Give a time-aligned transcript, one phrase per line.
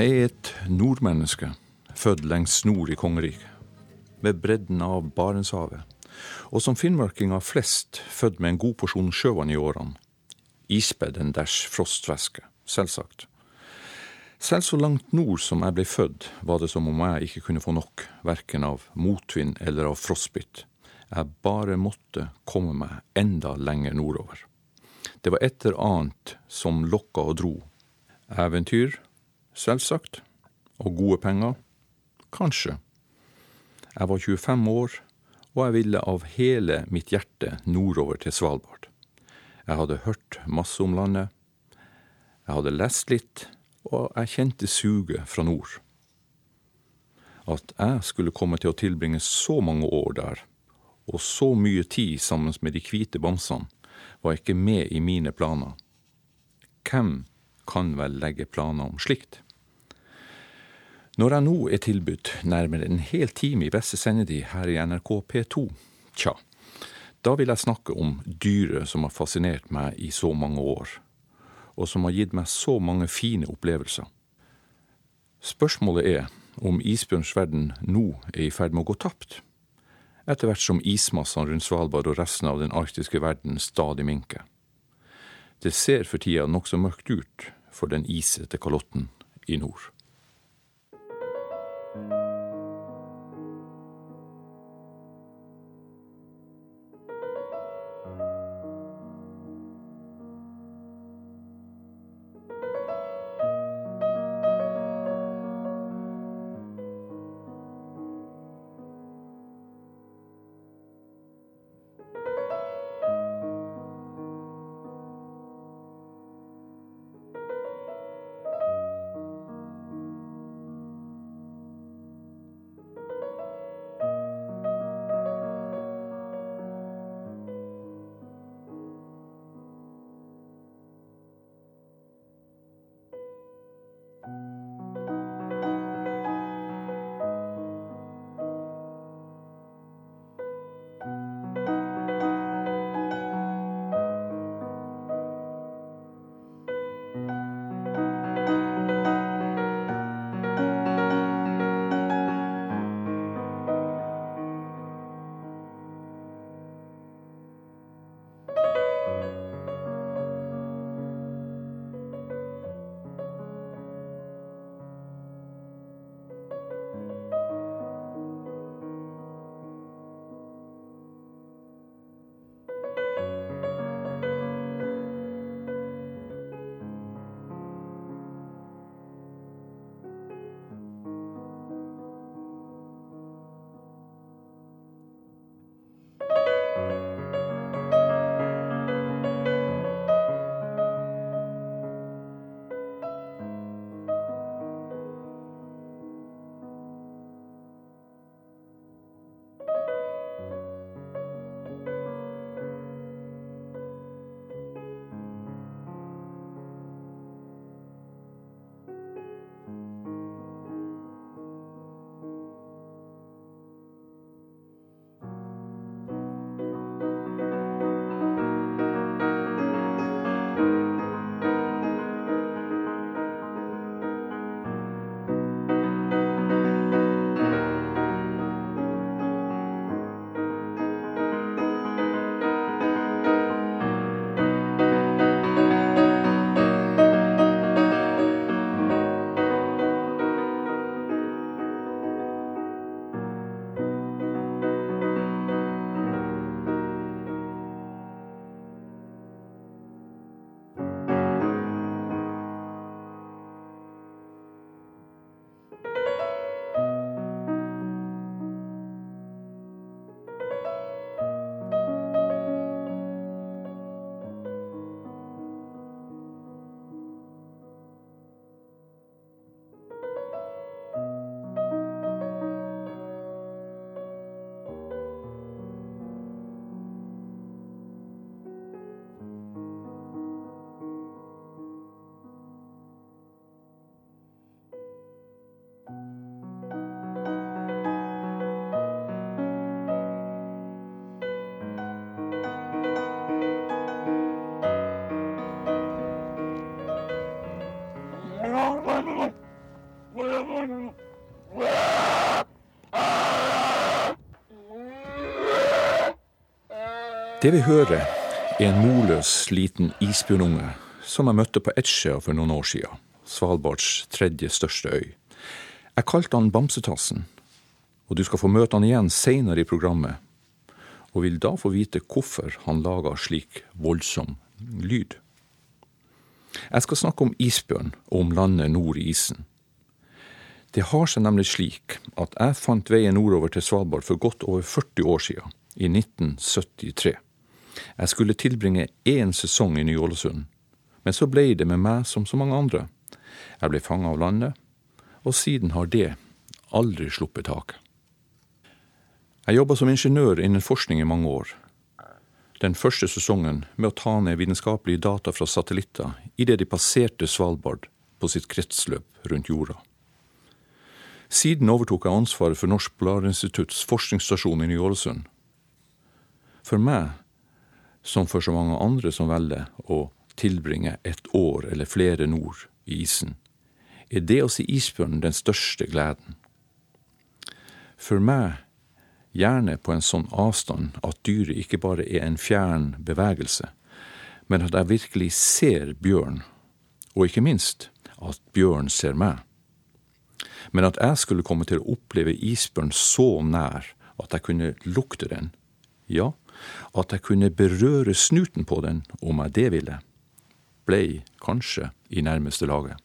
[0.00, 1.50] Jeg er et nordmenneske,
[1.92, 3.42] født lengst nord i kongeriket,
[4.24, 5.82] ved bredden av Barentshavet,
[6.48, 9.98] og som finnmarkinger flest født med en god porsjon sjøvann i årene.
[10.72, 13.26] Ispedd en dæsj frostvæske, selvsagt.
[14.40, 17.64] Selv så langt nord som jeg ble født, var det som om jeg ikke kunne
[17.66, 20.64] få nok, verken av motvind eller av frostbitt.
[21.10, 24.46] Jeg bare måtte komme meg enda lenger nordover.
[25.20, 27.54] Det var et eller annet som lokka og dro.
[28.32, 28.96] Eventyr,
[29.54, 30.22] selvsagt.
[30.80, 31.54] Og gode penger?
[32.32, 32.78] Kanskje.
[33.98, 34.90] Jeg var 25 år,
[35.54, 38.86] og jeg ville av hele mitt hjerte nordover til Svalbard.
[39.66, 41.28] Jeg hadde hørt masse om landet.
[42.46, 43.46] Jeg hadde lest litt,
[43.90, 45.80] og jeg kjente suget fra nord.
[47.50, 50.42] At jeg skulle komme til å tilbringe så mange år der,
[51.10, 53.66] og så mye tid sammen med de hvite bamsene,
[54.22, 55.74] var ikke med i mine planer.
[56.86, 57.24] Hvem
[57.68, 59.40] kan vel legge planer om slikt?
[61.20, 65.10] Når jeg nå er tilbudt nærmere en hel time i beste sendetid her i NRK
[65.28, 65.66] P2,
[66.16, 66.36] tja,
[67.20, 70.94] da vil jeg snakke om dyret som har fascinert meg i så mange år,
[71.76, 74.06] og som har gitt meg så mange fine opplevelser.
[75.40, 79.40] Spørsmålet er om isbjørnsverden nå er i ferd med å gå tapt
[80.30, 84.44] etter hvert som ismassene rundt Svalbard og resten av den arktiske verden stadig minker.
[85.60, 89.10] Det ser for tida nokså mørkt ut for den isete kalotten
[89.46, 89.90] i nord.
[307.40, 308.02] Det vi hører,
[308.60, 310.66] er en morløs liten isbjørnunge
[311.08, 315.06] som jeg møtte på Etsja for noen år siden, Svalbards tredje største øy.
[315.96, 317.24] Jeg kalte han Bamsetassen,
[318.08, 320.20] og du skal få møte han igjen seinere i programmet,
[321.16, 325.16] og vil da få vite hvorfor han lager slik voldsom lyd.
[326.68, 329.46] Jeg skal snakke om isbjørn og om landet nord i isen.
[330.70, 334.62] Det har seg nemlig slik at jeg fant veien nordover til Svalbard for godt over
[334.62, 337.16] 40 år siden, i 1973.
[337.98, 340.44] Jeg skulle tilbringe én sesong i Ny-Ålesund,
[341.02, 342.86] men så ble det med meg som så mange andre.
[343.60, 344.54] Jeg ble fanga av landet,
[345.24, 346.14] og siden har det
[346.70, 347.78] aldri sluppet taket.
[349.46, 351.48] Jeg jobba som ingeniør innen forskning i mange år.
[352.60, 357.88] Den første sesongen med å ta ned vitenskapelige data fra satellitter idet de passerte Svalbard
[358.20, 359.78] på sitt kretsløp rundt jorda.
[361.30, 365.24] Siden overtok jeg ansvaret for Norsk Polarinstitutts forskningsstasjon i Ny-Ålesund.
[366.66, 367.16] For meg
[368.02, 370.10] som for så mange andre som velger å
[370.40, 373.36] tilbringe et år eller flere nord i isen,
[374.10, 376.36] er det å se isbjørnen den største gleden.
[377.96, 378.58] For meg
[379.36, 383.68] gjerne på en sånn avstand at dyret ikke bare er en fjern bevegelse,
[384.50, 386.42] men at jeg virkelig ser bjørn,
[387.14, 389.40] og ikke minst at bjørn ser meg.
[390.72, 395.30] Men at jeg skulle komme til å oppleve isbjørn så nær at jeg kunne lukte
[395.30, 395.52] den,
[396.10, 396.32] ja,
[396.94, 400.00] at jeg kunne berøre snuten på den om jeg det ville,
[400.86, 402.98] blei kanskje i nærmeste laget.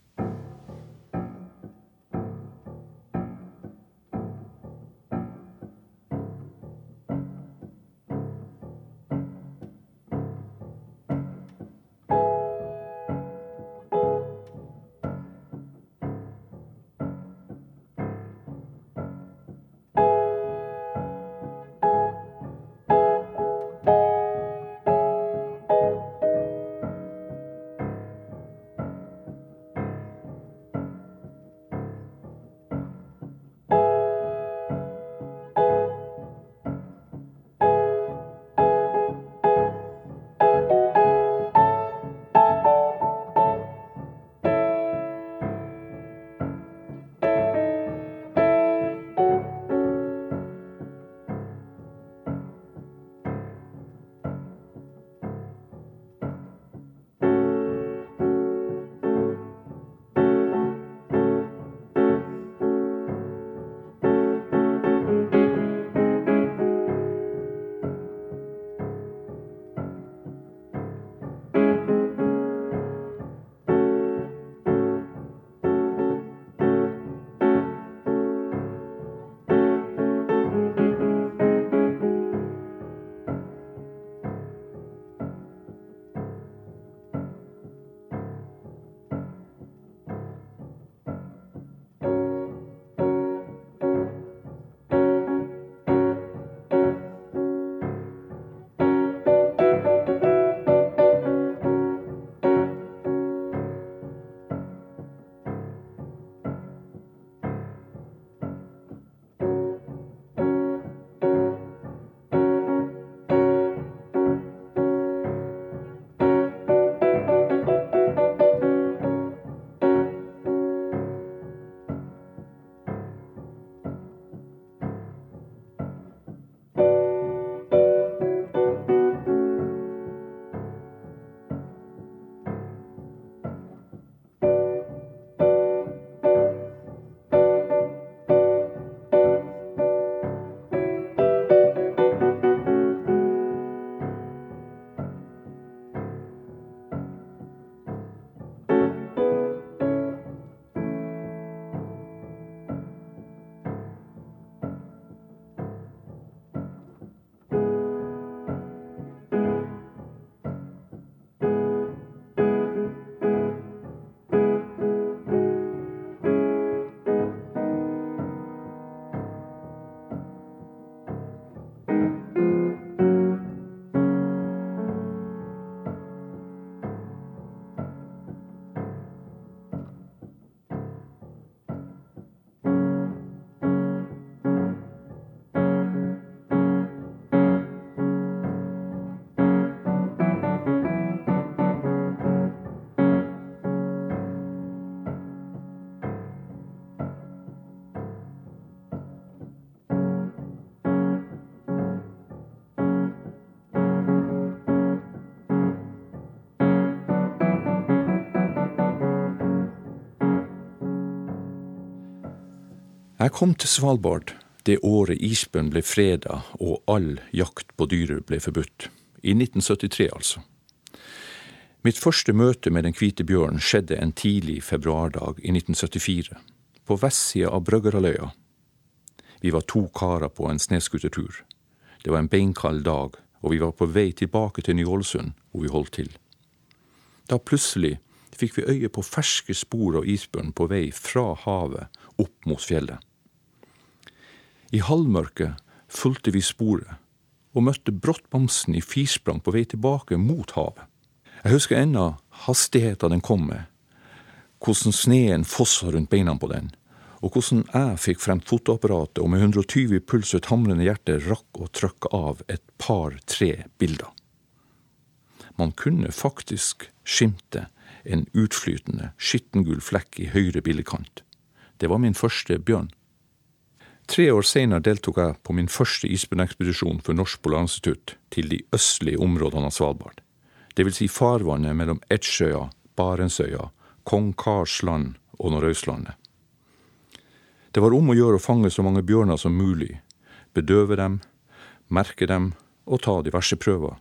[213.16, 214.34] Jeg kom til Svalbard
[214.68, 218.90] det året isbjørn ble freda og all jakt på dyret ble forbudt.
[219.24, 220.42] I 1973, altså.
[221.86, 226.36] Mitt første møte med den hvite bjørnen skjedde en tidlig februardag i 1974,
[226.86, 228.32] på vestsida av Brøggeraløya.
[229.42, 231.40] Vi var to karer på en snøscootertur.
[232.04, 235.72] Det var en beinkald dag, og vi var på vei tilbake til Ny-Ålesund, hvor vi
[235.72, 236.12] holdt til.
[237.32, 237.96] Da plutselig
[238.40, 243.00] fikk vi øye på ferske spor av isbjørn på vei fra havet opp mot fjellet.
[244.76, 245.62] I halvmørket
[245.92, 246.98] fulgte vi sporet
[247.56, 250.84] og møtte brått bamsen i firsprang på vei tilbake mot havet.
[251.46, 252.16] Jeg husker ennå
[252.46, 253.70] hastigheta den kom med,
[254.64, 256.72] hvordan sneen fossa rundt beina på den,
[257.22, 261.62] og hvordan jeg fikk frem fotoapparatet og med 120 puls og et hamrende hjerte rakk
[261.62, 264.12] å trykke av et par-tre bilder.
[265.56, 267.68] Man kunne faktisk skimte
[268.06, 271.24] en utflytende, skittengul flekk i høyre billekant.
[271.78, 272.92] Det var min første bjørn.
[274.08, 279.22] Tre år senere deltok jeg på min første isbjørnekspedisjon for Norsk Polarinstitutt til de østlige
[279.22, 280.22] områdene av Svalbard,
[280.78, 283.72] vil si farvannet mellom Etsjøya, Barentsøya,
[284.06, 286.14] Kong Kars land og Nordøstlandet.
[287.74, 289.98] Det var om å gjøre å fange så mange bjørner som mulig,
[290.56, 291.18] bedøve dem,
[291.90, 292.54] merke dem
[292.86, 293.98] og ta diverse prøver.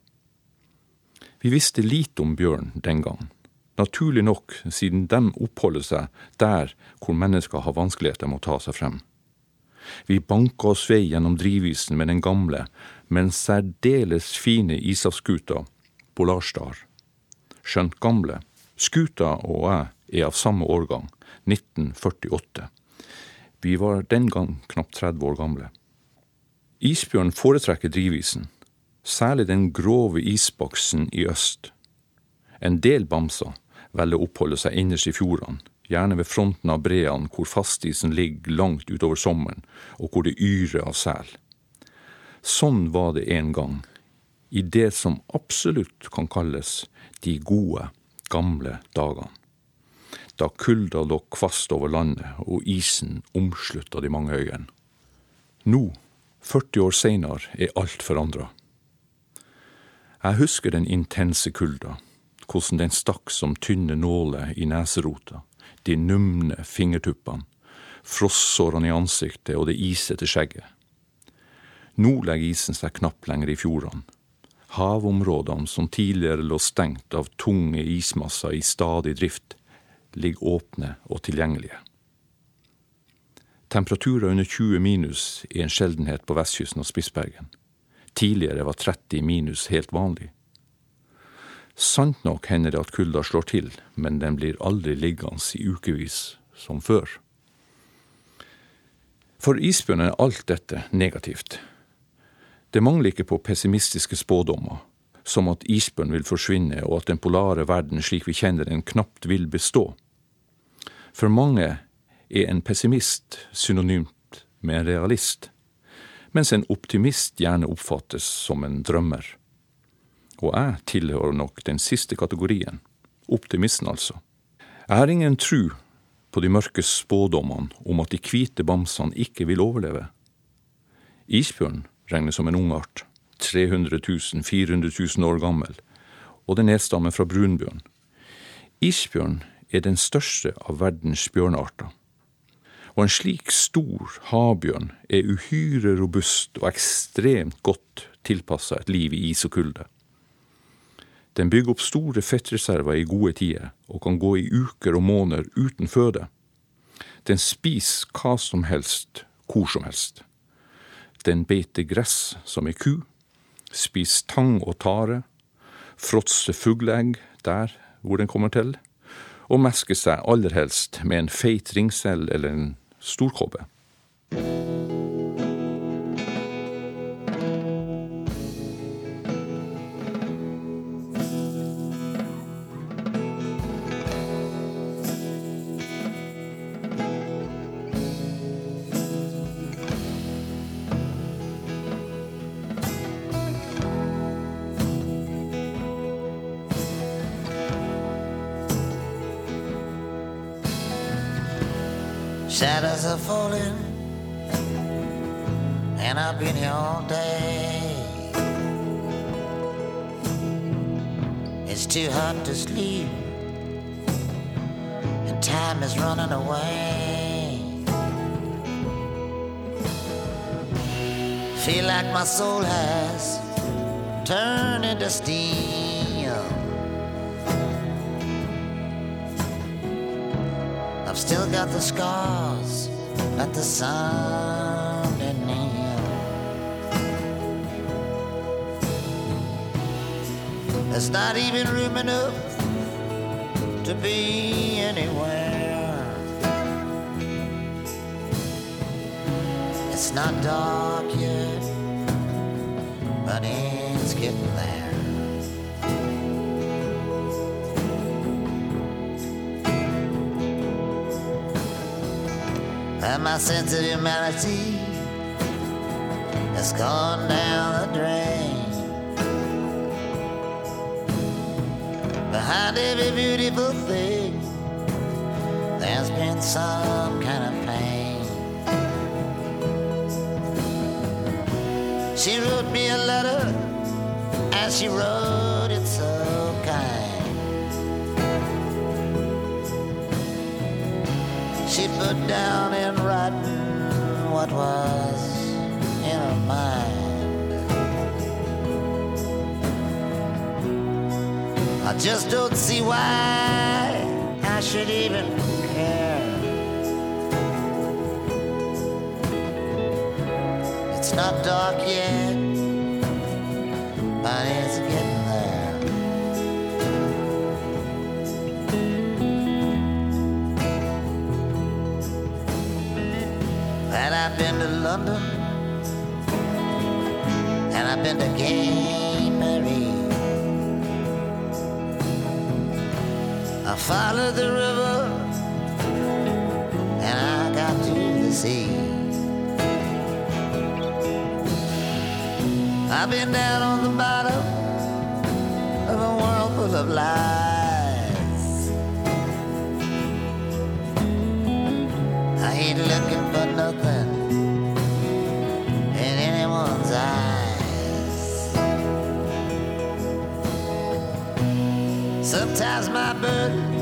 [1.43, 3.33] Vi visste lite om bjørn den gangen,
[3.81, 8.79] naturlig nok siden de oppholder seg der hvor mennesker har vanskeligheter med å ta seg
[8.79, 9.01] frem.
[10.07, 12.65] Vi banka oss vei gjennom drivisen med den gamle,
[13.09, 15.65] men særdeles fine isavskuta
[16.15, 16.79] Polarstar.
[17.65, 18.41] Skjønt gamle,
[18.77, 21.09] skuta og jeg er av samme årgang,
[21.51, 22.69] 1948.
[23.65, 25.71] Vi var den gang knapt 30 år gamle.
[26.85, 28.49] Isbjørn foretrekker drivisen,
[29.05, 31.73] særlig den grove isboksen i øst.
[32.61, 33.53] En del bamser
[33.95, 38.57] velger å oppholde seg innerst i fjordene, gjerne ved fronten av breene hvor fastisen ligger
[38.59, 39.65] langt utover sommeren,
[39.99, 41.29] og hvor det yrer av sel.
[42.43, 43.79] Sånn var det en gang,
[44.51, 46.85] i det som absolutt kan kalles
[47.25, 47.89] de gode,
[48.31, 49.33] gamle dagene
[50.37, 54.67] da kulda lå kvast over landet og isen omslutta de mange øyene.
[55.65, 55.93] Nå,
[56.45, 58.51] 40 år seinere, er alt forandra.
[60.25, 61.97] Jeg husker den intense kulda,
[62.47, 65.43] hvordan den stakk som tynne nåler i neserota,
[65.83, 67.45] de numne fingertuppene,
[68.05, 70.67] frossårene i ansiktet og det isete skjegget.
[71.97, 74.03] Nå legger isen seg knapt lenger i fjordene.
[74.75, 79.55] Havområdene som tidligere lå stengt av tunge ismasser i stadig drift,
[80.19, 81.79] ligger åpne og tilgjengelige.
[83.71, 87.49] Temperaturer under 20 minus er en sjeldenhet på vestkysten av Spitsbergen.
[88.15, 90.31] Tidligere var 30 minus helt vanlig.
[91.75, 96.37] Sant nok hender det at kulda slår til, men den blir aldri liggende i ukevis
[96.55, 97.09] som før.
[99.43, 101.59] For isbjørn er alt dette negativt.
[102.71, 104.81] Det mangler ikke på pessimistiske spådommer,
[105.25, 109.27] som at isbjørn vil forsvinne og at den polare verden slik vi kjenner den, knapt
[109.29, 109.93] vil bestå.
[111.15, 111.67] For mange
[112.31, 115.51] er en pessimist synonymt med en realist,
[116.33, 119.27] mens en optimist gjerne oppfattes som en drømmer.
[120.45, 122.83] Og jeg tilhører nok den siste kategorien,
[123.33, 124.19] optimisten altså.
[124.89, 125.71] Jeg har ingen tru
[126.35, 130.09] på de mørke spådommene om at de hvite bamsene ikke vil overleve.
[131.29, 133.07] Isbjørn regnes som en ungart,
[133.39, 135.79] 300 000-400 000 år gammel,
[136.47, 137.81] og den nedstammer fra brunbjørn.
[138.85, 139.41] Isbjørn
[139.73, 141.89] er den største av verdens bjørnarter.
[142.95, 149.31] Og en slik stor havbjørn er uhyre robust og ekstremt godt tilpassa et liv i
[149.31, 149.89] is og kulde.
[151.37, 155.49] Den bygger opp store fettreserver i gode tider, og kan gå i uker og måneder
[155.57, 156.29] uten føde.
[157.27, 160.23] Den spiser hva som helst, hvor som helst.
[161.27, 163.01] Den beiter gress som ei ku,
[163.73, 165.23] spiser tang og tare,
[165.97, 167.73] fråtser fugleegg der
[168.03, 168.77] hvor den kommer til,
[169.49, 172.69] og mesker seg aller helst med en feit ringsel eller en
[173.01, 173.65] storkobbe.
[206.45, 207.97] Been here all day.
[211.67, 213.09] It's too hot to sleep,
[215.27, 217.61] and time is running away.
[221.65, 223.41] feel like my soul has
[224.29, 226.29] turned into steam.
[231.09, 232.91] I've still got the scars
[233.39, 234.84] that the sun
[240.95, 242.33] There's not even room enough
[243.83, 246.15] to be anywhere.
[249.91, 251.63] It's not dark yet,
[253.27, 254.95] but it's getting there.
[263.03, 264.79] And my sense of humanity
[266.55, 268.44] has gone down the drain.
[272.55, 274.41] Behind every beautiful thing,
[275.81, 278.23] there's been some kind of pain.
[282.17, 283.43] She wrote me a letter,
[284.53, 287.27] and she wrote it so kind.
[291.69, 295.55] She put down in writing what was
[296.05, 296.94] in her mind.
[301.95, 304.05] I just don't see why
[304.43, 305.27] I should even
[305.73, 306.27] care.
[310.99, 312.35] It's not dark yet,
[314.25, 315.75] but it's getting there.
[323.95, 325.23] And I've been to London,
[327.73, 329.04] and I've been to Cambridge.
[333.87, 335.11] Followed the river
[337.05, 338.71] and I got to the sea.
[342.91, 344.43] I've been down on the bottom
[345.91, 348.71] of a world full of lies.
[352.41, 354.09] I ain't looking for nothing
[356.05, 357.35] in anyone's eyes.
[362.23, 363.74] Sometimes my burden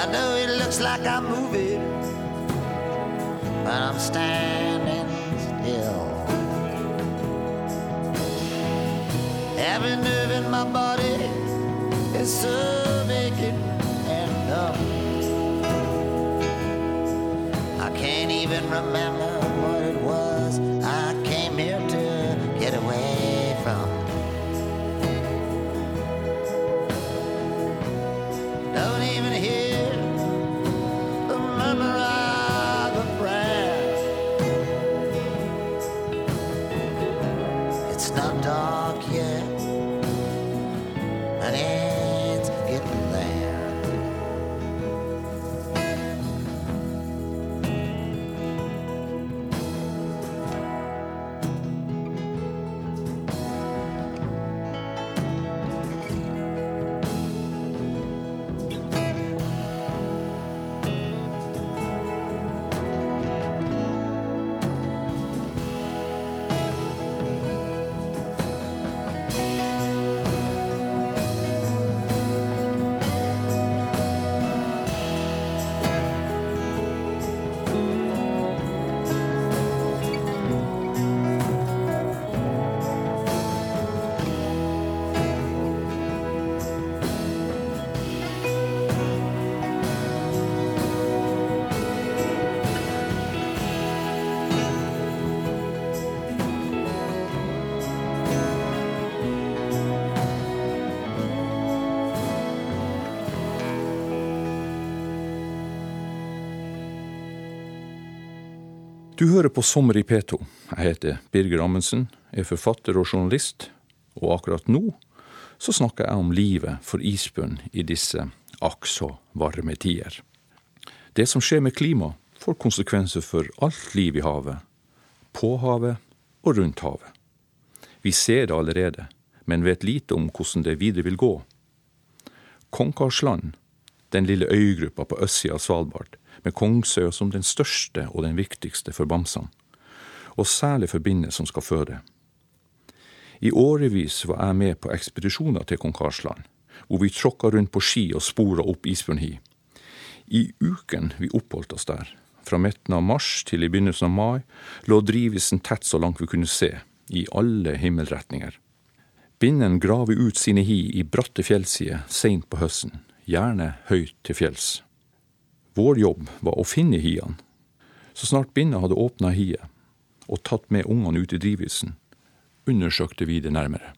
[0.00, 1.82] I know it looks like I'm moving,
[3.64, 6.06] but I'm standing still.
[9.58, 11.16] Every nerve in my body
[12.18, 13.54] is so naked
[14.16, 14.78] and numb.
[17.78, 19.19] I can't even remember
[109.20, 110.38] Du hører på Sommer i P2.
[110.70, 113.66] Jeg heter Birger Amundsen, er forfatter og journalist,
[114.16, 114.94] og akkurat nå
[115.60, 118.24] så snakker jeg om livet for isbjørn i disse
[118.64, 120.22] akk så varme tider.
[121.12, 124.64] Det som skjer med klima, får konsekvenser for alt liv i havet,
[125.36, 126.00] på havet
[126.40, 127.12] og rundt havet.
[128.00, 129.04] Vi ser det allerede,
[129.44, 131.34] men vet lite om hvordan det videre vil gå.
[132.72, 133.52] Konkarsland,
[134.16, 138.92] den lille øygruppa på østsida av Svalbard, med Kongsøya som den største og den viktigste
[138.92, 139.50] for bamsene,
[140.36, 142.00] og særlig for bindet som skal føde.
[143.40, 146.42] I årevis var jeg med på ekspedisjoner til kong Karlsland,
[146.88, 149.38] hvor vi tråkka rundt på ski og spora opp isbjørnhi.
[150.30, 152.08] I uken vi oppholdt oss der,
[152.44, 154.40] fra midten av mars til i begynnelsen av mai,
[154.88, 156.74] lå drivisen tett så langt vi kunne se,
[157.10, 158.54] i alle himmelretninger.
[159.40, 164.68] Binnen graver ut sine hi i bratte fjellsider seint på høsten, gjerne høyt til fjells.
[165.74, 167.38] Vår jobb var å finne hiene.
[168.12, 169.68] Så snart binna hadde åpna hiet
[170.30, 171.96] og tatt med ungene ut i drivisen,
[172.70, 173.94] undersøkte vi det nærmere.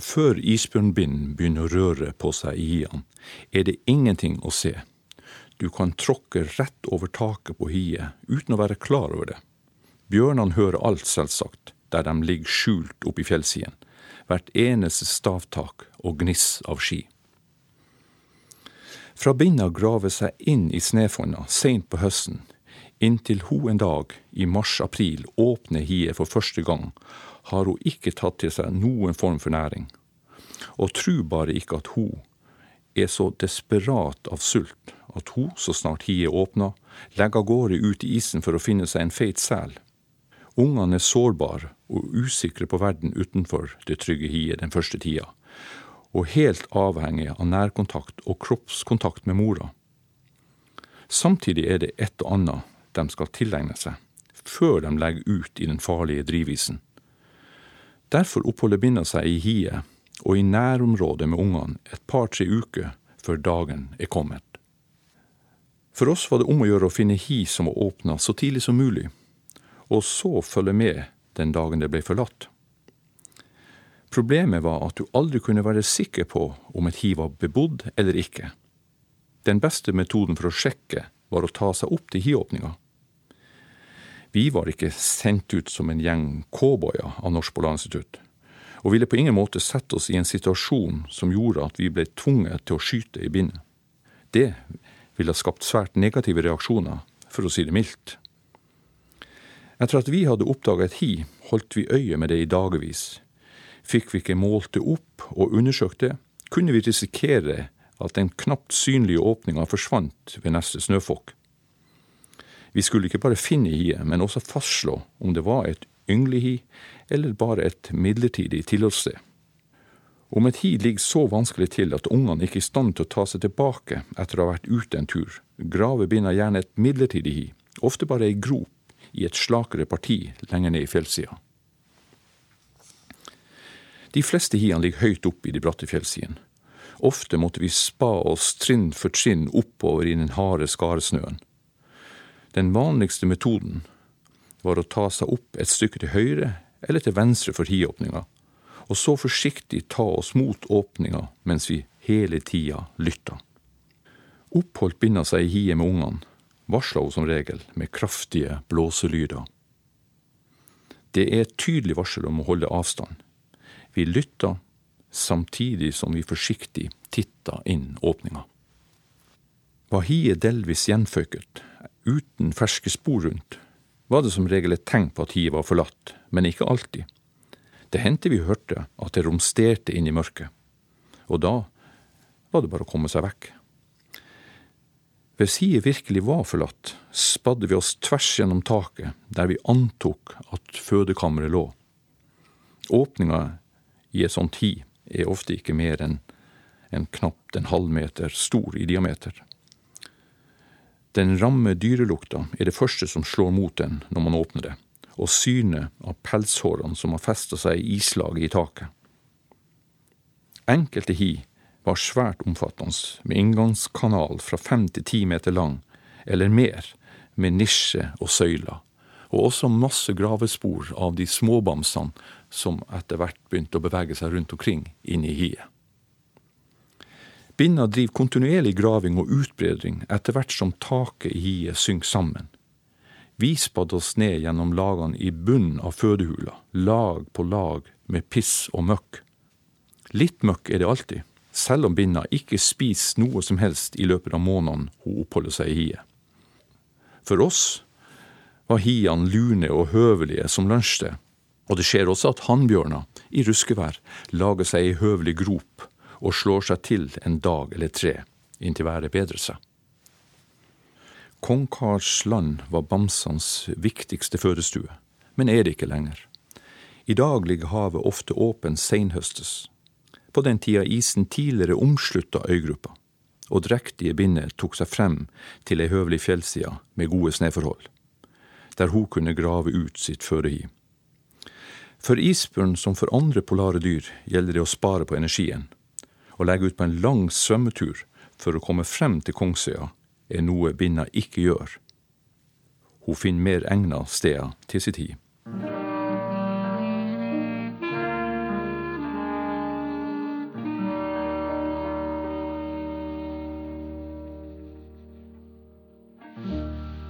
[0.00, 3.02] Før isbjørnbinden begynner å røre på seg i hiene,
[3.52, 4.72] er det ingenting å se.
[5.60, 9.38] Du kan tråkke rett over taket på hiet uten å være klar over det.
[10.12, 13.74] Bjørnene hører alt, selvsagt, der de ligger skjult oppi fjellsiden.
[14.28, 17.04] Hvert eneste stavtak og gniss av ski.
[19.16, 22.42] Fra binda graver seg inn i snøfonna seint på høsten,
[23.00, 26.90] inntil hun en dag i mars-april åpner hiet for første gang,
[27.48, 29.88] har hun ikke tatt til seg noen form for næring.
[30.76, 32.12] Og tru bare ikke at hun
[32.96, 36.74] er så desperat av sult at hun, så snart hiet åpner,
[37.16, 39.72] legger av gårde ut i isen for å finne seg en feit sel.
[40.60, 45.30] Ungene er sårbare og usikre på verden utenfor det trygge hiet den første tida,
[46.14, 49.70] og helt avhengig av nærkontakt og kroppskontakt med mora.
[51.08, 53.94] Samtidig er det et og annet de skal tilegne seg,
[54.46, 56.80] før de legger ut i den farlige drivisen.
[58.14, 59.82] Derfor oppholder binda seg i hiet
[60.24, 64.44] og i nærområdet med ungene et par-tre uker før dagen er kommet.
[65.96, 68.62] For oss var det om å gjøre å finne hi som var åpna så tidlig
[68.66, 69.08] som mulig,
[69.88, 71.02] og så følge med
[71.38, 72.48] den dagen det ble forlatt.
[74.10, 78.16] Problemet var at du aldri kunne være sikker på om et hi var bebodd eller
[78.16, 78.52] ikke.
[79.46, 82.72] Den beste metoden for å sjekke var å ta seg opp til hiåpninga.
[84.34, 88.18] Vi var ikke sendt ut som en gjeng cowboyer av Norsk Polarinstitutt,
[88.84, 92.04] og ville på ingen måte sette oss i en situasjon som gjorde at vi ble
[92.18, 93.62] tvunget til å skyte i bindet.
[94.34, 94.52] Det
[95.16, 97.00] ville ha skapt svært negative reaksjoner,
[97.32, 98.18] for å si det mildt.
[99.80, 101.12] Etter at vi hadde oppdaga et hi,
[101.50, 103.20] holdt vi øye med det i dagevis,
[103.86, 106.16] Fikk vi ikke målt det opp og undersøkt det,
[106.50, 107.68] kunne vi risikere
[108.02, 111.32] at den knapt synlige åpninga forsvant ved neste snøfokk.
[112.76, 116.58] Vi skulle ikke bare finne hiet, men også fastslå om det var et ynglehi
[117.08, 119.16] eller bare et midlertidig tilholdssted.
[120.36, 123.12] Om et hi ligger så vanskelig til at ungene ikke er i stand til å
[123.14, 127.34] ta seg tilbake etter å ha vært ute en tur, graver binda gjerne et midlertidig
[127.36, 127.46] hi,
[127.80, 128.68] ofte bare ei grop
[129.14, 130.18] i et slakere parti
[130.50, 131.38] lenger ned i fjellsida.
[134.12, 136.38] De fleste hiene ligger høyt oppe i de bratte fjellsidene.
[137.04, 141.36] Ofte måtte vi spa oss trinn for trinn oppover i den harde skaresnøen.
[142.56, 143.82] Den vanligste metoden
[144.64, 146.54] var å ta seg opp et stykke til høyre
[146.88, 148.22] eller til venstre for hiåpninga,
[148.86, 153.36] og så forsiktig ta oss mot åpninga mens vi hele tida lytta.
[154.56, 156.24] Oppholdt binda seg i hiet med ungene,
[156.70, 159.44] varsla hun som regel med kraftige blåselyder.
[161.12, 163.20] Det er et tydelig varsel om å holde avstand.
[163.96, 164.58] Vi lytta,
[165.08, 168.42] samtidig som vi forsiktig titta inn åpninga.
[169.88, 171.62] Var hiet delvis gjenføyket,
[172.04, 173.56] uten ferske spor rundt,
[174.12, 177.08] var det som regel et tegn på at hiet var forlatt, men ikke alltid.
[177.88, 180.52] Det hendte vi hørte at det romsterte inn i mørket,
[181.32, 181.56] og da
[182.52, 183.50] var det bare å komme seg vekk.
[185.40, 190.80] Hvis hiet virkelig var forlatt, spadde vi oss tvers gjennom taket der vi antok at
[190.84, 191.70] fødekammeret lå.
[192.92, 193.58] Åpninga
[194.12, 196.18] i et sånt hi er ofte ikke mer enn
[196.94, 199.34] en knapt en halvmeter stor i diameter.
[201.16, 204.74] Den ramme dyrelukta er det første som slår mot en når man åpner det,
[205.16, 208.92] og synet av pelshårene som har festa seg i islaget i taket.
[210.68, 211.30] Enkelte hi
[211.86, 212.92] var svært omfattende,
[213.24, 215.78] med inngangskanal fra fem til ti meter lang,
[216.26, 216.84] eller mer,
[217.34, 218.82] med nisje og søyler,
[219.30, 222.12] og også masse gravespor av de småbamsene
[222.56, 225.64] som etter hvert begynte å bevege seg rundt omkring inne i hiet.
[227.56, 232.50] Binna driver kontinuerlig graving og utbedring etter hvert som taket i hiet synker sammen.
[233.40, 238.68] Vi spadde oss ned gjennom lagene i bunnen av fødehula, lag på lag med piss
[238.72, 239.22] og møkk.
[240.16, 244.36] Litt møkk er det alltid, selv om binna ikke spiser noe som helst i løpet
[244.36, 246.04] av månedene hun oppholder seg i hiet.
[247.26, 247.62] For oss
[248.68, 251.16] var hiene lune og høvelige som lunsjsted,
[251.66, 253.98] og det skjer også at hannbjørner i ruskevær
[254.32, 255.86] lager seg ei høvelig grop
[256.20, 258.20] og slår seg til en dag eller tre
[258.60, 259.56] inntil været bedrer seg.
[261.44, 264.88] Kong Karls land var bamsenes viktigste fødestue,
[265.36, 266.18] men er det ikke lenger.
[267.06, 269.68] I dag ligger havet ofte åpen seinhøstes.
[270.32, 272.96] På den tida isen tidligere omslutta øygruppa,
[273.50, 275.18] og drektige binner tok seg frem
[275.64, 277.86] til ei høvelig fjellside med gode sneforhold,
[278.78, 280.66] der hun kunne grave ut sitt fødehi.
[282.06, 285.66] For isbjørn som for andre polare dyr gjelder det å spare på energien,
[286.38, 288.04] Å legge ut på en lang svømmetur
[288.36, 289.88] for å komme frem til Kongsøya
[290.28, 291.78] er noe binna ikke gjør.
[293.06, 295.16] Hun finner mer egna steder til sin tid.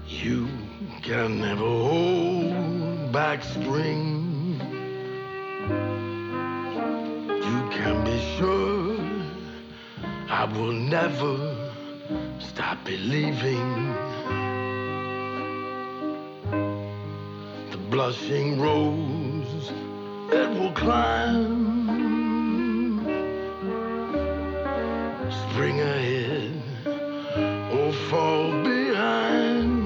[0.06, 0.46] You
[1.02, 4.15] can never hold back spring.
[8.36, 8.96] Sure
[10.28, 11.72] I will never
[12.38, 13.94] stop believing.
[17.70, 19.72] The blushing rose,
[20.32, 21.76] it will climb.
[25.50, 26.62] Spring ahead
[27.72, 29.76] or fall behind.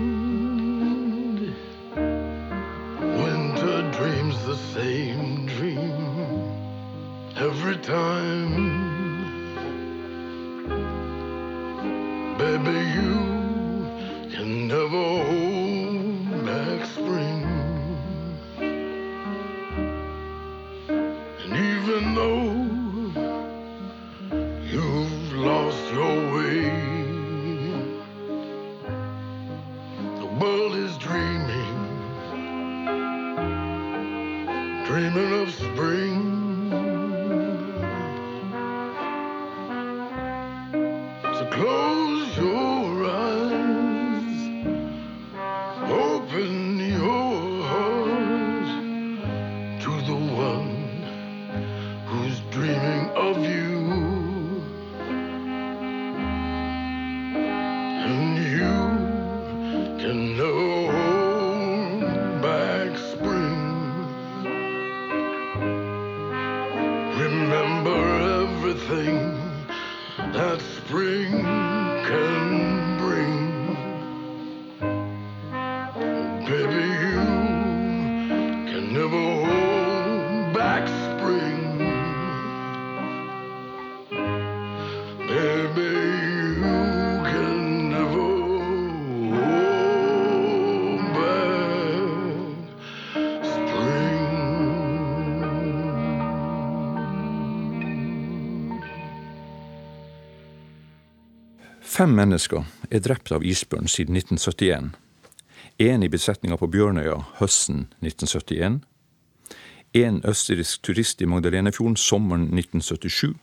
[3.23, 5.50] Winter dreams the same
[7.41, 8.53] every time.
[12.37, 13.30] Baby, you
[102.01, 104.87] Fem mennesker er drept av isbjørn siden 1971.
[105.85, 108.79] Én i besetninga på Bjørnøya høsten 1971.
[110.01, 113.37] En østerriksk turist i Magdalenefjorden sommeren 1977.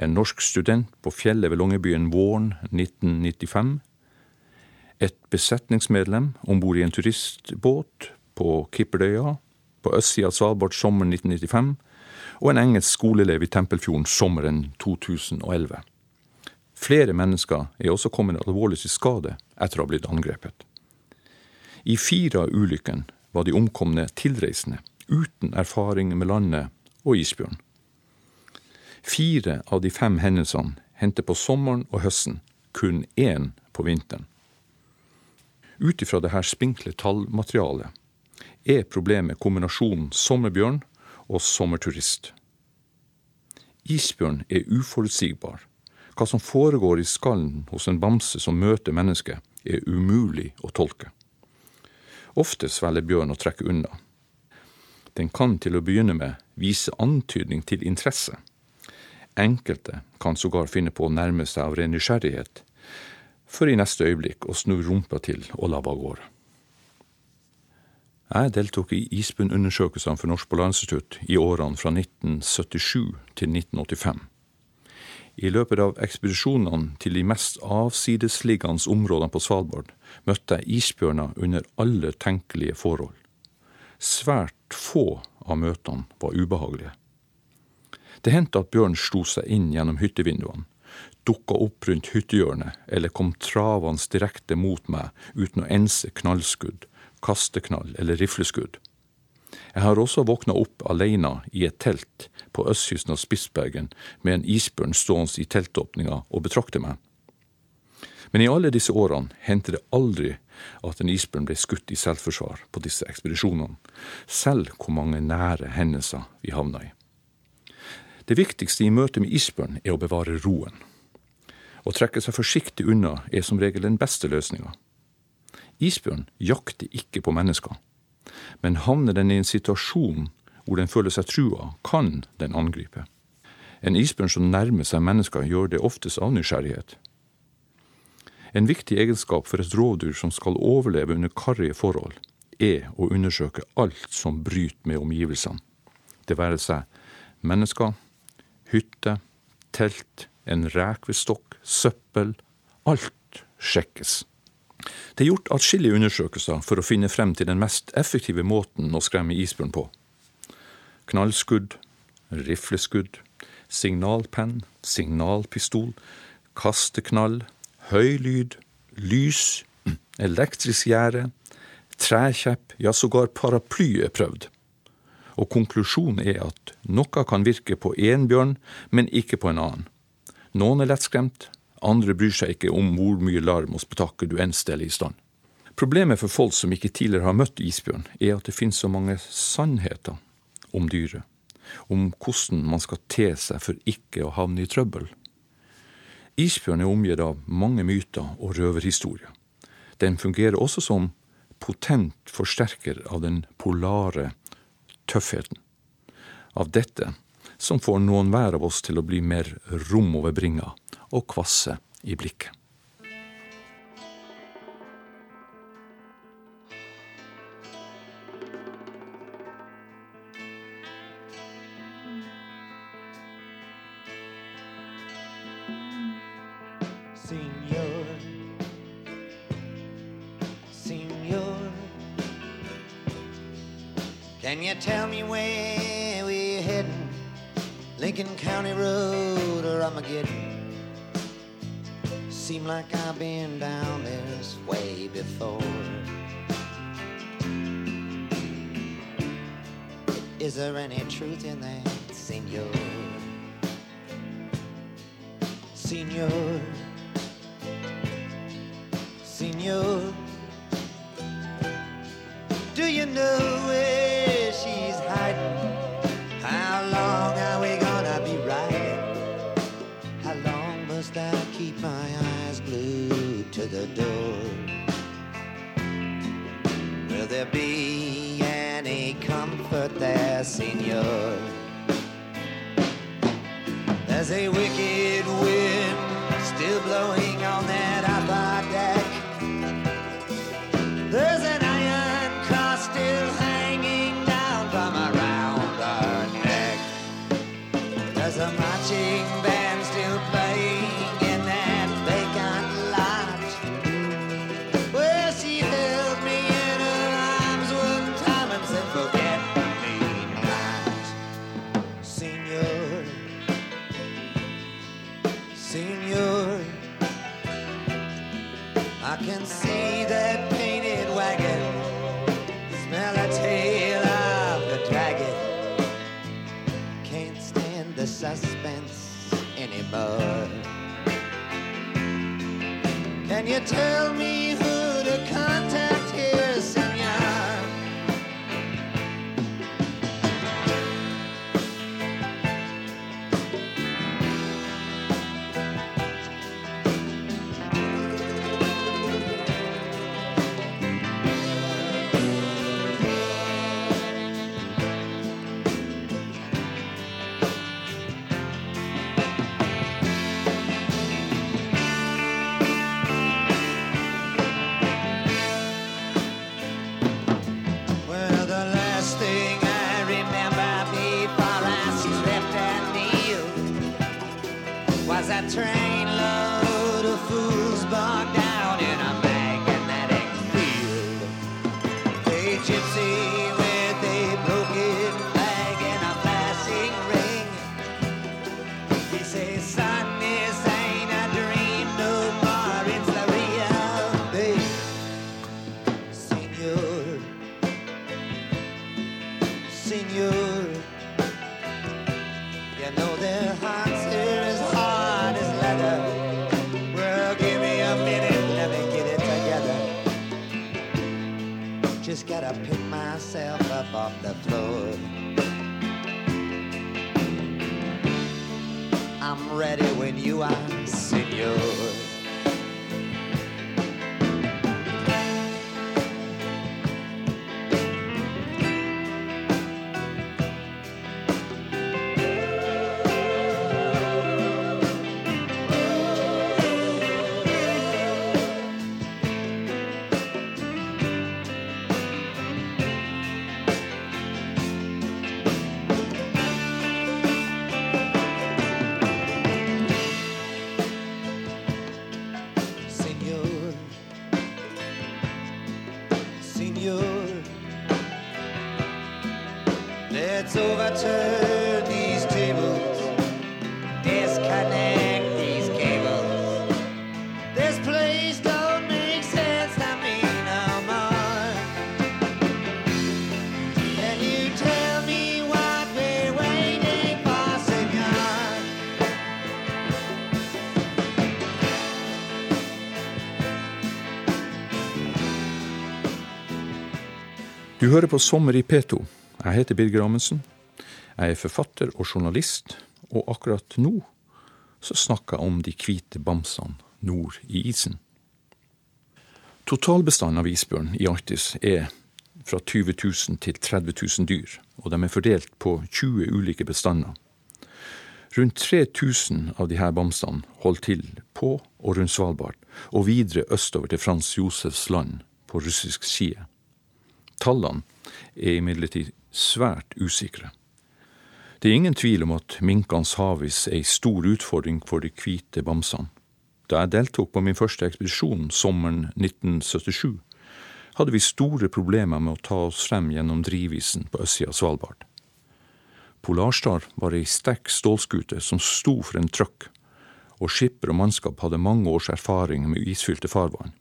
[0.00, 3.76] En norsk student på fjellet ved Longyearbyen våren 1995.
[5.04, 9.36] Et besetningsmedlem om bord i en turistbåt på Kipperdøya
[9.84, 11.74] på østsida av Svalbard sommeren 1995.
[12.40, 15.84] Og en engelsk skoleelev i Tempelfjorden sommeren 2011.
[16.84, 20.66] Flere mennesker er også kommet alvorlig til skade etter å ha blitt angrepet.
[21.84, 26.68] I fire av ulykkene var de omkomne tilreisende, uten erfaring med landet
[27.04, 27.56] og isbjørn.
[29.04, 32.40] Fire av de fem hendelsene hendte på sommeren og høsten,
[32.72, 34.24] kun én på vinteren.
[35.78, 37.92] Ut ifra dette spinkle tallmaterialet
[38.64, 40.80] er problemet kombinasjonen sommerbjørn
[41.28, 42.32] og sommerturist.
[43.84, 45.64] Isbjørn er uforutsigbar.
[46.14, 51.10] Hva som foregår i skallen hos en bamse som møter mennesket, er umulig å tolke.
[52.38, 53.90] Ofte svelger bjørn og trekker unna.
[55.14, 58.36] Den kan til å begynne med vise antydning til interesse.
[59.38, 62.62] Enkelte kan sågar finne på å nærme seg av ren nysgjerrighet,
[63.46, 66.30] for i neste øyeblikk å snu rumpa til og labbe av gårde.
[68.34, 74.22] Jeg deltok i isbjørnundersøkelsene for Norsk Polarinstitutt i årene fra 1977 til 1985.
[75.36, 79.90] I løpet av ekspedisjonene til de mest avsidesliggende områdene på Svalbard
[80.28, 83.16] møtte jeg isbjørner under alle tenkelige forhold.
[83.98, 86.94] Svært få av møtene var ubehagelige.
[88.22, 90.64] Det hendte at bjørn slo seg inn gjennom hyttevinduene,
[91.26, 96.86] dukka opp rundt hyttehjørnet eller kom travende direkte mot meg uten å ense knallskudd,
[97.24, 98.78] kasteknall eller rifleskudd.
[99.74, 103.90] Jeg har også våkna opp alene i et telt på østkysten av Spitsbergen
[104.22, 106.96] med en isbjørn stående i teltåpninga og betrakte meg.
[108.32, 110.32] Men i alle disse årene hendte det aldri
[110.86, 113.76] at en isbjørn ble skutt i selvforsvar på disse ekspedisjonene,
[114.26, 116.90] selv hvor mange nære hendelser vi havna i.
[118.24, 120.74] Det viktigste i møte med isbjørn er å bevare roen.
[121.84, 124.72] Å trekke seg forsiktig unna er som regel den beste løsninga.
[125.78, 127.76] Isbjørn jakter ikke på mennesker,
[128.62, 130.28] men havner den i en situasjon
[130.64, 133.04] hvor den føler seg trua, kan den angripe.
[133.84, 136.96] En isbjørn som nærmer seg mennesker, gjør det oftest av nysgjerrighet.
[138.54, 142.14] En viktig egenskap for et rovdyr som skal overleve under karrige forhold,
[142.62, 145.60] er å undersøke alt som bryter med omgivelsene.
[146.24, 146.86] Det være seg
[147.44, 147.92] mennesker,
[148.72, 149.18] hytte,
[149.74, 152.34] telt, en rekvestokk, søppel.
[152.88, 154.22] Alt sjekkes.
[155.14, 159.02] Det er gjort atskillige undersøkelser for å finne frem til den mest effektive måten å
[159.04, 159.86] skremme isbjørn på.
[161.10, 161.76] Knallskudd,
[162.34, 163.20] rifleskudd,
[163.68, 165.92] signalpenn, signalpistol,
[166.58, 167.42] kasteknall,
[167.90, 168.58] høy lyd,
[168.96, 169.64] lys,
[170.18, 171.28] elektrisk gjerde,
[171.98, 174.48] trekjepp, ja sågar paraply er prøvd.
[175.40, 178.56] Og konklusjonen er at noe kan virke på én bjørn,
[178.90, 179.88] men ikke på en annen.
[180.54, 181.48] Noen er lettskremt,
[181.84, 185.14] andre bryr seg ikke om hvor mye larm og spetakkel du enn steller i stand.
[185.74, 189.16] Problemet for folk som ikke tidligere har møtt isbjørn, er at det finnes så mange
[189.18, 190.20] sannheter
[190.72, 191.24] om dyret.
[191.90, 195.08] Om hvordan man skal te seg for ikke å havne i trøbbel.
[196.38, 199.32] Isbjørn er omgitt av mange myter og røverhistorier.
[199.98, 201.10] Den fungerer også som
[201.62, 204.32] potent forsterker av den polare
[205.10, 205.58] tøffheten.
[206.54, 207.14] Av dette
[207.58, 209.48] som får noen hver av oss til å bli mer
[209.88, 210.74] rom over bringa
[211.14, 212.50] og kvasse i blikket.
[234.42, 237.08] Can you tell me where we're heading?
[237.98, 240.53] Lincoln County Road or Armageddon?
[242.54, 245.58] Seem like I've been down this way before.
[250.38, 252.62] Is there any truth in that, Senor?
[255.74, 256.60] Senor.
[259.24, 260.14] Senor,
[262.76, 265.58] do you know where she's hiding?
[266.40, 269.00] How long are we gonna be riding?
[270.22, 272.33] How long must I keep my eyes
[272.66, 274.36] to the door?
[277.10, 281.36] Will there be any comfort there, Senor?
[284.06, 285.83] There's a wicked wind
[327.34, 330.48] can't stand the suspense anymore.
[333.26, 334.54] Can you tell me
[375.50, 375.73] train.
[487.94, 488.96] Hører på Sommer i P2.
[489.44, 490.40] Jeg heter Birger Amundsen.
[491.14, 492.72] Jeg er forfatter og journalist,
[493.14, 494.00] og akkurat nå
[494.82, 496.74] så snakker jeg om de hvite bamsene
[497.06, 498.00] nord i isen.
[499.70, 501.86] Totalbestanden av isbjørn i Arktis er
[502.42, 507.14] fra 20 000 til 30 000 dyr, og de er fordelt på 20 ulike bestander.
[508.34, 512.58] Rundt 3000 av disse bamsene holder til på og rundt Svalbard,
[512.90, 516.42] og videre østover til Frans Josefs land på russisk side.
[517.42, 517.82] Tallene
[518.36, 520.50] er imidlertid svært usikre.
[521.62, 525.62] Det er ingen tvil om at minkenes havis er en stor utfordring for de hvite
[525.64, 526.10] bamsene.
[526.68, 530.18] Da jeg deltok på min første ekspedisjon sommeren 1977,
[530.96, 535.06] hadde vi store problemer med å ta oss frem gjennom drivisen på østsida av Svalbard.
[536.24, 539.68] Polarstar var ei sterk stålskute som sto for en trøkk,
[540.40, 543.74] og skipper og mannskap hadde mange års erfaring med isfylte farvann.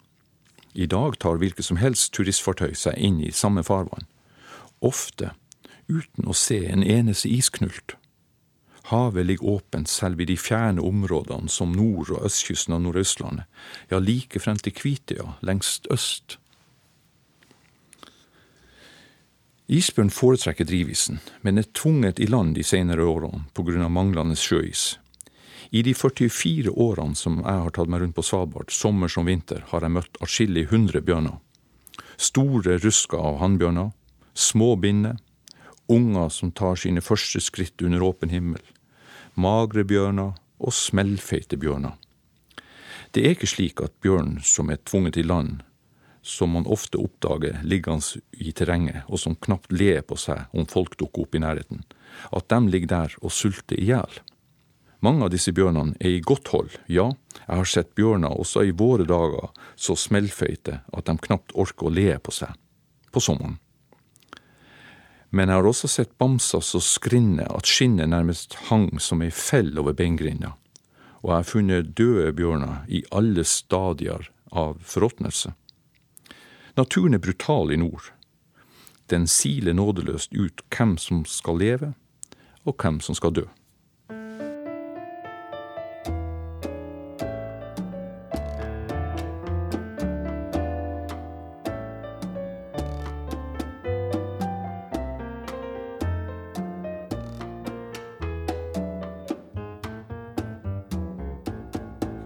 [0.74, 4.08] I dag tar hvilket som helst turistfartøy seg inn i samme farvann,
[4.82, 5.32] ofte
[5.88, 7.96] uten å se en eneste isknult.
[8.90, 13.46] Havet ligger åpent selv i de fjerne områdene som nord- og østkysten av Nordøstlandet,
[13.92, 16.38] ja, like frem til Kvitøya lengst øst.
[19.72, 24.36] Isbjørn foretrekker drivisen, men er tvunget i land de senere årene på grunn av manglende
[24.36, 24.98] sjøis.
[25.74, 29.64] I de 44 årene som jeg har tatt meg rundt på Svalbard, sommer som vinter,
[29.72, 31.40] har jeg møtt atskillig hundre bjørner.
[32.22, 33.90] Store rusker av hannbjørner,
[34.38, 35.18] små binner,
[35.90, 38.62] unger som tar sine første skritt under åpen himmel,
[39.34, 41.96] magre bjørner og smellfeite bjørner.
[43.14, 45.64] Det er ikke slik at bjørn som er tvunget i land,
[46.22, 51.00] som man ofte oppdager liggende i terrenget, og som knapt ler på seg om folk
[51.02, 51.82] dukker opp i nærheten,
[52.30, 54.22] at de ligger der og sulter i hjel.
[55.04, 57.10] Mange av disse bjørnene er i godt hold, ja,
[57.42, 61.92] jeg har sett bjørner også i våre dager så smellføyte at de knapt orker å
[61.92, 62.54] le på seg,
[63.12, 63.58] på sommeren.
[65.34, 69.74] Men jeg har også sett bamser så skrinne at skinnet nærmest hang som ei fell
[69.82, 70.54] over beingrinda,
[71.20, 75.52] og jeg har funnet døde bjørner i alle stadier av forråtnelse.
[76.78, 78.14] Naturen er brutal i nord.
[79.12, 81.92] Den siler nådeløst ut hvem som skal leve,
[82.64, 83.46] og hvem som skal dø.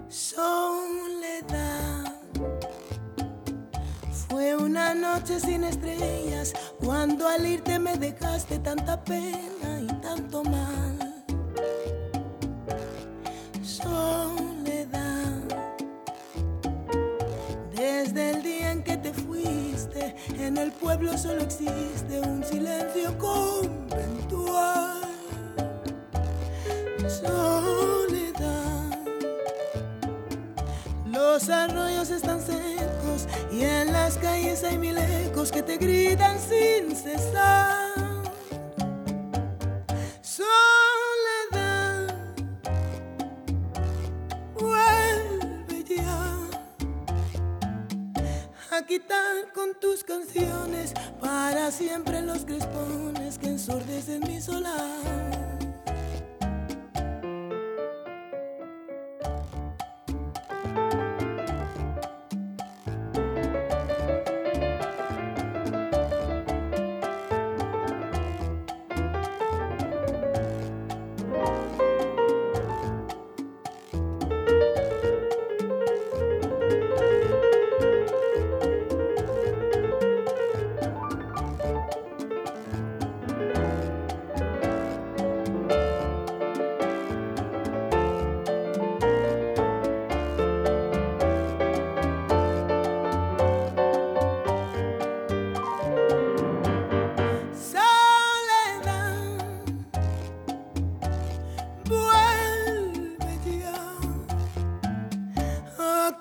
[0.09, 2.05] Soledad
[4.29, 11.25] fue una noche sin estrellas cuando al irte me dejaste tanta pena y tanto mal.
[13.61, 15.43] Soledad,
[17.75, 23.86] desde el día en que te fuiste, en el pueblo solo existe un silencio conventual.
[31.47, 36.93] Los arroyos están secos y en las calles hay mil ecos que te gritan sin
[36.93, 37.86] cesar.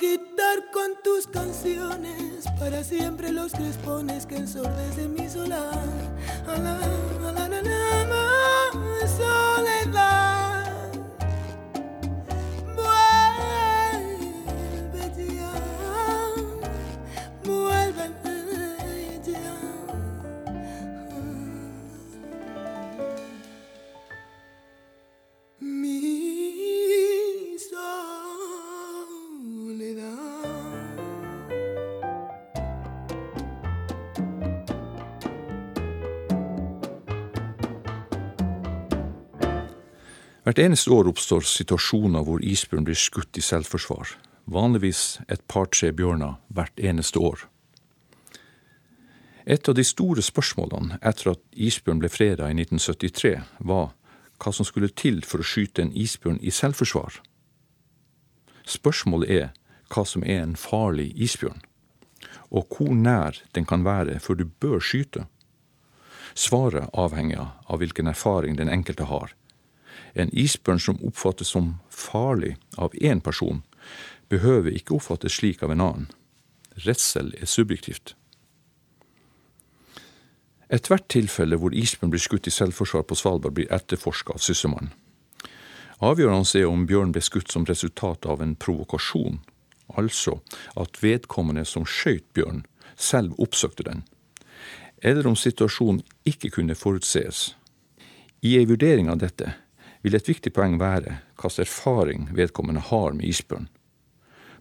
[0.07, 5.83] Quitar con tus canciones para siempre los crespones que ensordecen mi solar.
[9.17, 10.26] Soledad,
[40.47, 44.13] Hvert eneste år oppstår situasjoner hvor isbjørn blir skutt i selvforsvar.
[44.47, 47.41] Vanligvis et par-tre bjørner hvert eneste år.
[49.43, 53.89] Et av de store spørsmålene etter at isbjørn ble freda i 1973, var
[54.39, 57.17] hva som skulle til for å skyte en isbjørn i selvforsvar.
[58.71, 59.49] Spørsmålet er
[59.91, 61.59] hva som er en farlig isbjørn,
[62.55, 65.25] og hvor nær den kan være før du bør skyte.
[66.39, 69.35] Svaret avhenger av hvilken erfaring den enkelte har.
[70.17, 73.62] En isbjørn som oppfattes som farlig av én person,
[74.33, 76.07] behøver ikke oppfattes slik av en annen.
[76.87, 78.14] Redsel er subjektivt.
[80.73, 84.95] Ethvert tilfelle hvor isbjørn blir skutt i selvforsvar på Svalbard, blir etterforska av Sysselmannen.
[86.05, 89.39] Avgjørende er om bjørn ble skutt som resultat av en provokasjon,
[89.97, 90.41] altså
[90.77, 92.64] at vedkommende som skjøt bjørn,
[92.97, 94.03] selv oppsøkte den,
[95.05, 97.55] eller om situasjonen ikke kunne forutsees.
[98.45, 99.55] I ei vurdering av dette
[100.07, 103.67] vil et viktig poeng være hva slags erfaring vedkommende har med isbjørn.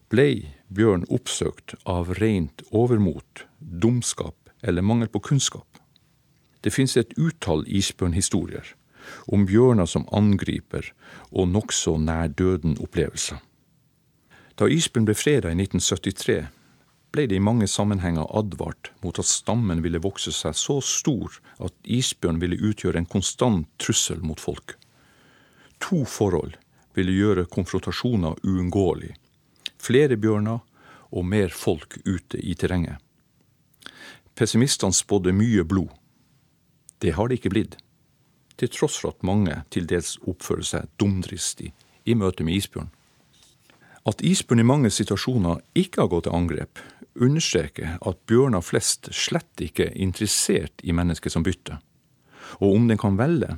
[0.09, 5.67] Blei bjørn oppsøkt av rent overmot, dumskap eller mangel på kunnskap?
[6.65, 8.71] Det finnes et utall isbjørnhistorier
[9.29, 10.87] om bjørner som angriper
[11.29, 13.37] og nokså nær døden-opplevelser.
[14.57, 16.39] Da isbjørn ble freda i 1973,
[17.13, 21.75] ble det i mange sammenhenger advart mot at stammen ville vokse seg så stor at
[21.85, 24.73] isbjørn ville utgjøre en konstant trussel mot folk.
[25.85, 26.55] To forhold
[26.95, 29.11] ville gjøre konfrontasjoner uunngåelig.
[29.77, 30.63] Flere bjørner
[31.11, 32.97] og mer folk ute i terrenget.
[34.35, 35.91] Pessimistene spådde mye blod.
[36.99, 37.77] Det har det ikke blitt,
[38.57, 41.71] til tross for at mange til dels oppfører seg dumdristig
[42.05, 42.89] i møte med isbjørn.
[44.09, 46.81] At isbjørn i mange situasjoner ikke har gått til angrep,
[47.15, 51.77] understreker at bjørner flest slett ikke er interessert i mennesket som bytte.
[52.59, 53.57] Og om den kan velge,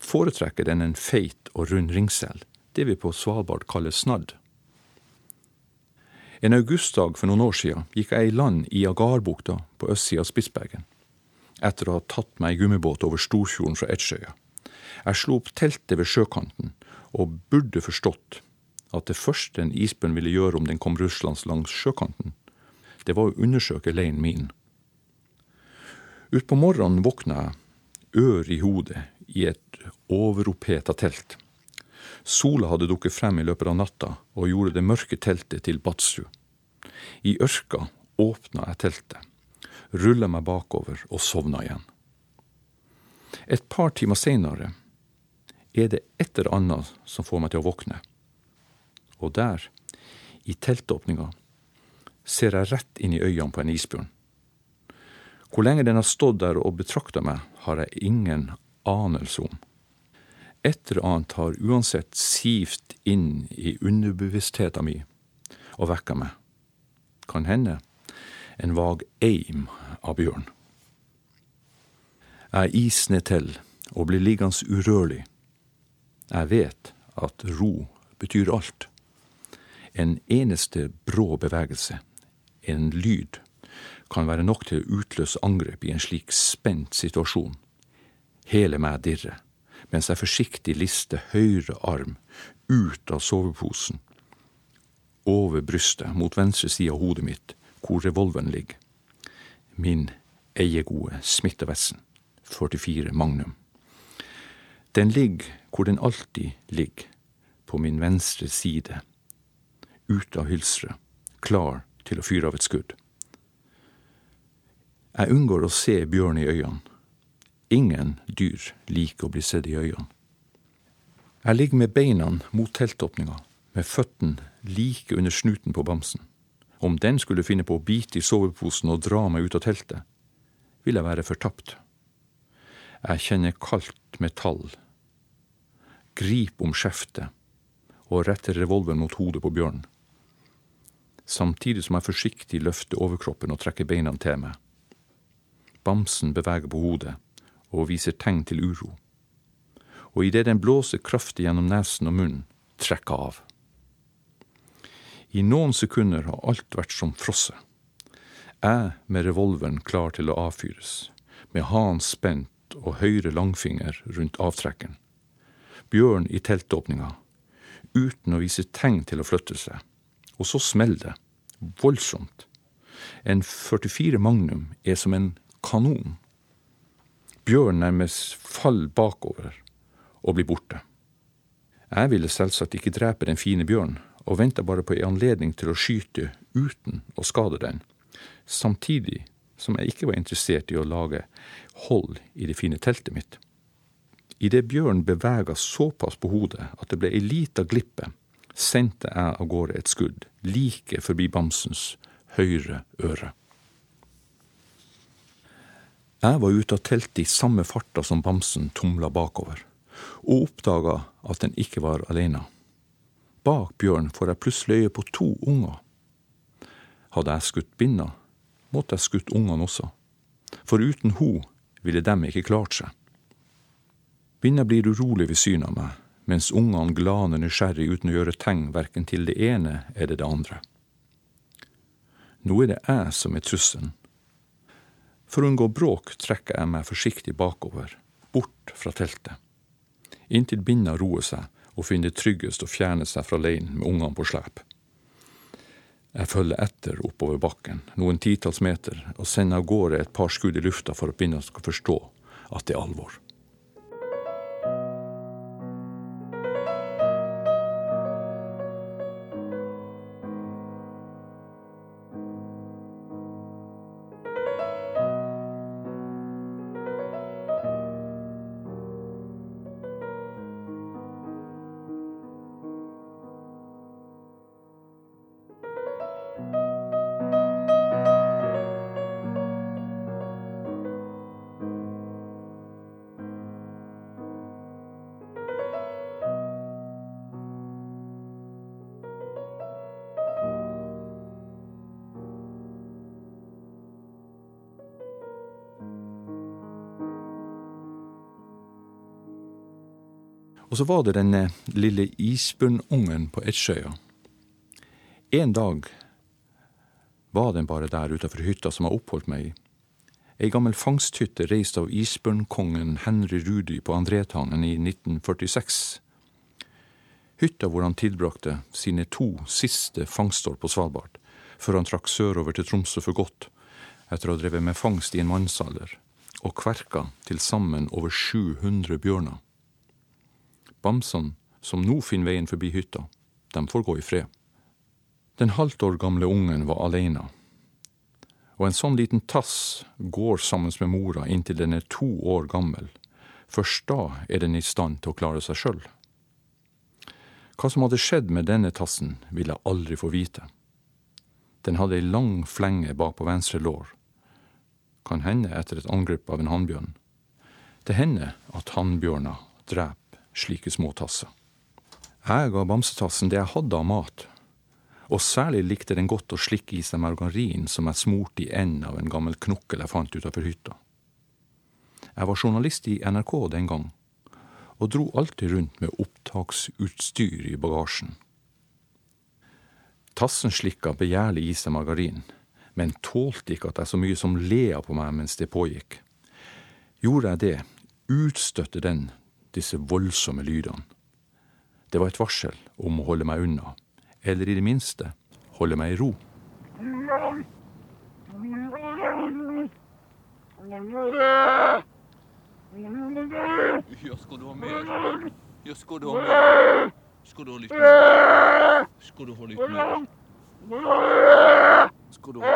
[0.00, 2.42] foretrekker den en feit og rund ringsel,
[2.74, 4.34] det vi på Svalbard kaller snadd.
[6.40, 10.30] En augustdag for noen år siden gikk jeg i land i Agarbukta på østsida av
[10.30, 10.86] Spitsbergen,
[11.60, 14.32] etter å ha tatt meg i gummibåt over Storfjorden fra Ettsjøya.
[15.04, 16.72] Jeg slo opp teltet ved sjøkanten
[17.12, 18.40] og burde forstått
[18.96, 22.32] at det første en isbjørn ville gjøre om den kom ruslende langs sjøkanten,
[23.06, 24.50] det var å undersøke leiren min.
[26.30, 27.56] Utpå morgenen våkna jeg,
[28.20, 29.04] ør i hodet,
[29.34, 31.36] i et overoppheta telt.
[32.22, 36.24] Sola hadde dukket frem i løpet av natta og gjorde det mørke teltet til Batsu.
[37.22, 37.86] I ørka
[38.20, 39.24] åpna jeg teltet,
[39.92, 41.82] rulla meg bakover og sovna igjen.
[43.46, 44.72] Et par timer seinere
[45.72, 48.00] er det et eller annet som får meg til å våkne.
[49.20, 49.62] Og der,
[50.44, 51.30] i teltåpninga,
[52.24, 54.08] ser jeg rett inn i øynene på en isbjørn.
[55.50, 58.50] Hvor lenge den har stått der og betrakta meg, har jeg ingen
[58.88, 59.58] anelse om.
[60.62, 65.04] Et eller annet har uansett sivt inn i underbevisstheten min,
[65.80, 66.34] og vekka meg.
[67.30, 67.78] Kan hende
[68.60, 69.68] en vag eim
[70.02, 70.44] av bjørn.
[72.52, 73.52] Jeg isner til
[73.94, 75.22] og blir liggende urørlig.
[76.30, 77.86] Jeg vet at ro
[78.18, 78.88] betyr alt.
[79.94, 81.98] En eneste brå bevegelse,
[82.62, 83.40] en lyd,
[84.10, 87.54] kan være nok til å utløse angrep i en slik spent situasjon.
[88.50, 89.36] Hele meg dirre,
[89.92, 92.16] mens jeg forsiktig lister høyre arm
[92.70, 94.00] ut av soveposen,
[95.26, 98.78] over brystet, mot venstre side av hodet mitt, hvor revolveren ligger.
[99.76, 100.08] Min
[100.58, 102.00] eiegode Smith-Wesson
[102.50, 103.54] 44 Magnum.
[104.94, 107.06] Den ligger hvor den alltid ligger,
[107.66, 109.00] på min venstre side,
[110.08, 110.98] ute av hylsteret,
[111.40, 112.96] klar til å fyre av et skudd.
[115.14, 116.89] Jeg unngår å se bjørn i øynene.
[117.70, 120.08] Ingen dyr liker å bli sett i øynene.
[121.44, 123.36] Jeg ligger med beina mot teltåpninga,
[123.78, 126.24] med føttene like under snuten på bamsen.
[126.82, 130.02] Om den skulle finne på å bite i soveposen og dra meg ut av teltet,
[130.82, 131.76] vil jeg være fortapt.
[133.06, 134.66] Jeg kjenner kaldt metall,
[136.18, 137.30] grip om skjeftet
[138.10, 139.86] og retter revolveren mot hodet på bjørnen.
[141.24, 144.58] Samtidig som jeg forsiktig løfter overkroppen og trekker beina til meg.
[145.86, 147.14] Bamsen beveger på hodet
[147.70, 148.94] og viser tegn til uro.
[150.14, 152.44] Og idet den blåser kraftig gjennom nesen og munnen,
[152.80, 153.40] trekker av.
[155.30, 157.56] I noen sekunder har alt vært som frosset.
[158.60, 161.10] Jeg med revolveren klar til å avfyres,
[161.54, 164.98] med hanen spent og høyre langfinger rundt avtrekkeren.
[165.90, 167.14] Bjørn i teltåpninga,
[167.94, 169.78] uten å vise tegn til å flytte seg.
[170.38, 171.14] Og så smeller det.
[171.80, 172.46] Voldsomt.
[173.24, 175.32] En 44 Magnum er som en
[175.66, 176.18] kanon.
[177.50, 179.56] Bjørn nærmest faller bakover
[180.22, 180.78] og blir borte.
[181.90, 183.96] Jeg ville selvsagt ikke drepe den fine bjørnen,
[184.30, 187.80] og venta bare på ei anledning til å skyte uten å skade den,
[188.46, 189.24] samtidig
[189.58, 191.24] som jeg ikke var interessert i å lage
[191.88, 193.40] hold i det fine teltet mitt.
[194.38, 198.12] Idet bjørnen bevega såpass på hodet at det ble ei lita glippe,
[198.54, 201.96] sendte jeg av gårde et skudd like forbi bamsens
[202.38, 203.34] høyre øre.
[206.20, 209.62] Jeg var ute av teltet i samme farta som bamsen tumla bakover,
[210.28, 212.42] og oppdaga at den ikke var aleine.
[213.40, 215.78] Bak Bjørn får jeg plutselig øye på to unger.
[217.16, 218.10] Hadde jeg skutt binna,
[218.68, 219.88] måtte jeg skutt ungene også,
[220.68, 221.38] for uten ho
[221.80, 222.92] ville dem ikke klart seg.
[224.44, 225.94] Binna blir urolig ved synet av meg,
[226.28, 230.60] mens ungene glaner nysgjerrig uten å gjøre tegn verken til det ene eller det andre.
[232.44, 233.94] Nå er det jeg som er trusselen.
[235.30, 237.94] For å unngå bråk trekker jeg meg forsiktig bakover,
[238.34, 239.38] bort fra teltet,
[240.26, 244.16] inntil binna roer seg og finner det tryggest å fjerne seg fra leiren med ungene
[244.16, 244.62] på slep.
[246.10, 250.58] Jeg følger etter oppover bakken, noen titalls meter, og sender av gårde et par skudd
[250.58, 251.98] i lufta for at binna skal forstå
[252.58, 253.14] at det er alvor.
[300.70, 303.90] Og så var det denne lille isbjørnungen på Edsjøya.
[305.34, 305.88] En dag
[307.34, 309.50] var den bare der utenfor hytta som jeg oppholdt meg i.
[310.40, 316.00] Ei gammel fangsthytte reist av isbjørnkongen Henry Rudi på Andretangen i 1946.
[317.42, 321.18] Hytta hvor han tilbrakte sine to siste fangstår på Svalbard,
[321.58, 323.50] før han trakk sørover til Tromsø for godt,
[324.08, 325.98] etter å ha drevet med fangst i en mannsalder,
[326.40, 329.40] og kverka til sammen over 700 bjørner.
[330.82, 333.04] Bamsene, som nå finner veien forbi hytta,
[333.54, 334.26] de får gå i fred.
[335.40, 337.28] Den halvt år gamle ungen var alene,
[338.60, 342.90] og en sånn liten tass går sammen med mora inntil den er to år gammel.
[343.48, 345.80] Først da er den i stand til å klare seg sjøl.
[347.56, 350.44] Hva som hadde skjedd med denne tassen, vil jeg aldri få vite.
[351.64, 353.88] Den hadde ei lang flenge bak på venstre lår.
[355.08, 356.92] Kan hende etter et angrep av en hannbjørn.
[357.88, 359.40] Det hender at hannbjørner
[359.72, 359.99] dreper
[360.36, 361.28] slike små tasser.
[362.26, 364.26] Jeg ga bamsetassen det jeg hadde av mat,
[365.10, 368.84] Og særlig likte den godt å slikke i seg margarin som jeg smurte i enden
[368.86, 370.76] av en gammel knokkel jeg fant utenfor hytta.
[372.14, 373.88] Jeg var journalist i NRK den gang,
[374.78, 378.14] og dro alltid rundt med opptaksutstyr i bagasjen.
[380.14, 382.22] Tassen slikka begjærlig i seg margarin,
[382.78, 385.98] men tålte ikke at jeg så mye som lea på meg mens det pågikk.
[387.02, 387.56] Gjorde jeg det,
[388.10, 389.08] utstøtte den
[389.54, 390.82] disse voldsomme lydene.
[391.90, 393.74] Det var et varsel om å holde meg unna,
[394.22, 395.12] eller i det minste
[395.58, 396.14] holde meg i ro.
[404.04, 405.30] Ja, skal du ha mer?
[405.64, 406.92] Ja, skal du ha mer?
[407.24, 408.86] Skal du ha litt mer?
[409.00, 410.06] Skal du ha litt mer?
[412.10, 412.46] Skal du ha